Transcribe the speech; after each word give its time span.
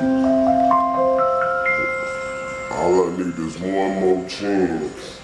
All 0.00 0.06
I 3.04 3.16
need 3.16 3.38
is 3.38 3.58
one 3.58 4.00
more 4.00 4.28
chance. 4.28 5.23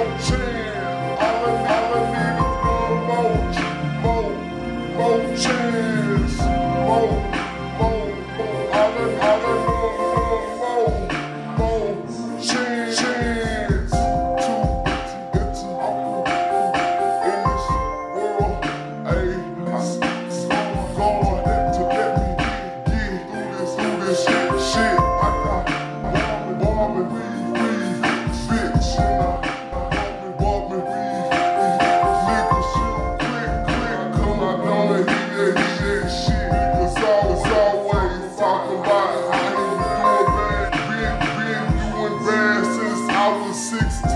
2016. 43.31 44.11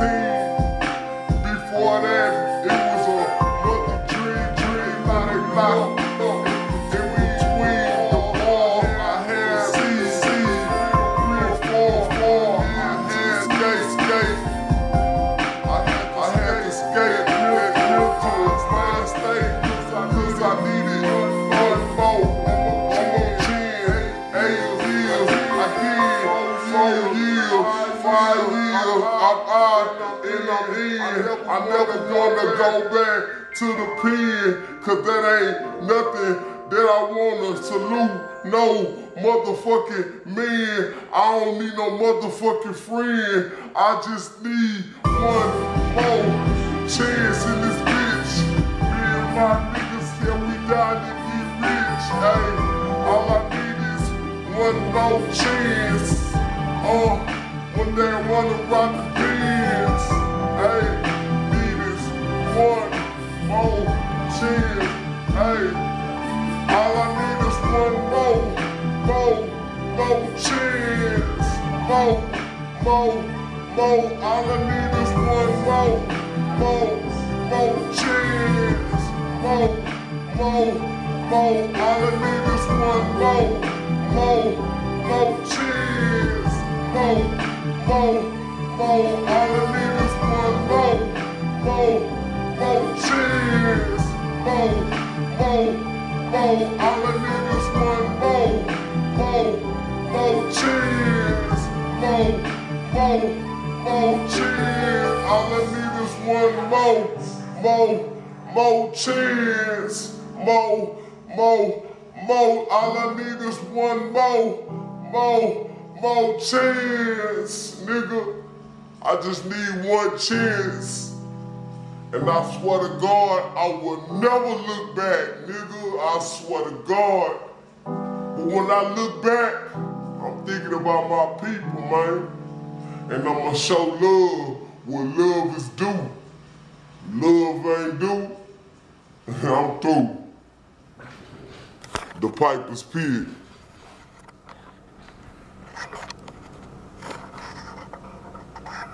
Before 1.42 2.02
that, 2.02 2.45
five 28.16 28.50
years, 28.50 29.04
I'm 29.28 29.40
out 29.52 30.24
and 30.24 30.50
I'm 30.56 30.70
in. 30.74 31.02
I 31.50 31.68
never 31.68 31.98
gonna 32.08 32.46
go 32.64 32.72
back 32.96 33.22
to 33.60 33.66
the 33.80 33.88
pen, 34.02 34.80
cause 34.84 35.02
that 35.06 35.24
ain't 35.36 35.84
nothing 35.84 36.36
that 36.72 36.86
I 36.98 37.02
wanna 37.12 37.58
salute. 37.62 38.16
No 38.46 38.66
motherfucking 39.18 40.28
man, 40.28 40.94
I 41.12 41.40
don't 41.40 41.60
need 41.60 41.76
no 41.76 41.88
motherfucking 42.04 42.76
friend. 42.88 43.52
I 43.76 44.02
just 44.08 44.42
need 44.44 44.86
one 45.04 45.54
more 45.98 46.26
chance 46.88 47.40
in 47.52 47.58
this 47.66 47.80
bitch. 47.90 48.34
Me 48.80 49.02
and 49.12 49.28
my 49.36 49.54
niggas 49.74 50.08
said 50.20 50.36
we 50.40 50.56
down 50.72 50.96
to 51.04 51.12
get 51.28 51.48
rich. 51.68 52.06
Hey, 52.24 52.48
all 53.12 53.28
I 53.36 53.42
need 53.56 53.80
is 53.92 54.06
one 54.64 54.80
more 54.94 55.20
chance. 55.34 56.34
Uh, 56.88 57.35
they 57.96 58.14
wanna 58.28 58.58
rock 58.68 58.92
the 58.92 59.04
bands. 59.16 60.06
Hey, 60.60 60.84
need 61.52 61.80
is 61.92 62.04
one 62.52 62.92
more 63.48 63.86
chance. 64.36 64.92
Hey, 65.32 65.64
all 66.76 66.94
I 67.00 67.08
need 67.16 67.40
is 67.48 67.58
one 67.80 67.98
more, 68.12 68.44
more, 69.08 69.40
more 69.96 70.24
chance. 70.44 71.48
More, 71.88 72.20
more, 72.84 73.16
more. 73.78 74.04
All 74.24 74.46
I 74.52 74.58
need 74.70 74.94
is 75.02 75.12
one 75.16 75.56
more, 75.64 75.96
more, 76.60 76.94
more 77.50 77.78
chance. 77.96 79.04
More, 79.42 79.72
more, 80.36 80.74
more. 81.32 81.60
All 81.86 82.02
I 82.04 82.12
need 82.24 82.46
is 82.56 82.66
one 82.68 83.08
more, 83.24 83.52
more, 84.16 84.48
more 85.08 85.34
chance. 85.48 86.56
More, 86.94 87.55
more, 87.66 88.22
more. 88.78 89.10
All 89.28 89.52
I 89.58 89.64
need 89.74 89.96
is 90.06 90.14
one 90.22 90.58
more, 90.70 90.98
more, 91.66 91.98
more 92.60 92.86
chance. 93.02 94.06
More, 94.46 94.76
more, 95.40 95.70
more. 96.32 96.62
All 96.80 97.02
I 97.06 97.14
need 97.26 97.48
is 97.58 97.68
one 97.74 98.08
more, 98.22 98.54
more, 99.18 99.52
more 100.14 100.42
chance. 100.52 101.62
More, 102.02 102.32
more, 102.94 103.26
more 103.84 104.16
chance. 104.30 105.18
All 105.26 105.50
I 105.54 105.62
need 105.74 105.96
is 106.06 106.14
one 106.28 106.56
more, 106.70 107.02
more, 107.64 107.94
more 108.54 108.82
chance. 108.94 109.96
More, 110.38 110.78
more, 111.36 111.66
more. 112.28 112.56
All 112.72 112.98
I 112.98 113.02
need 113.16 113.42
is 113.42 113.58
one 113.58 114.12
more, 114.14 114.46
more, 115.12 115.75
more 116.02 116.40
chance, 116.40 117.82
nigga. 117.86 118.44
I 119.02 119.16
just 119.22 119.46
need 119.46 119.90
one 119.90 120.18
chance. 120.18 121.16
And 122.12 122.30
I 122.30 122.60
swear 122.60 122.88
to 122.88 123.00
God, 123.00 123.58
I 123.58 123.68
will 123.84 124.14
never 124.20 124.46
look 124.46 124.96
back, 124.96 125.48
nigga. 125.48 126.00
I 126.00 126.20
swear 126.24 126.70
to 126.70 126.76
God. 126.88 127.40
But 128.38 128.46
when 128.46 128.72
I 128.72 128.94
look 128.96 129.24
back, 129.24 129.76
I'm 129.76 130.46
thinking 130.46 130.74
about 130.74 131.10
my 131.10 131.48
people, 131.48 131.82
man. 131.82 132.28
And 133.12 133.28
I'ma 133.28 133.54
show 133.54 133.86
love 133.86 134.58
what 134.86 135.04
love 135.18 135.56
is 135.58 135.70
due. 135.70 136.10
Love 137.14 137.66
ain't 137.80 138.00
due. 138.00 138.36
I'm 139.48 139.80
through. 139.80 140.18
The 142.22 142.30
pipe 142.30 142.72
is 142.72 142.82
Pit. 142.82 143.28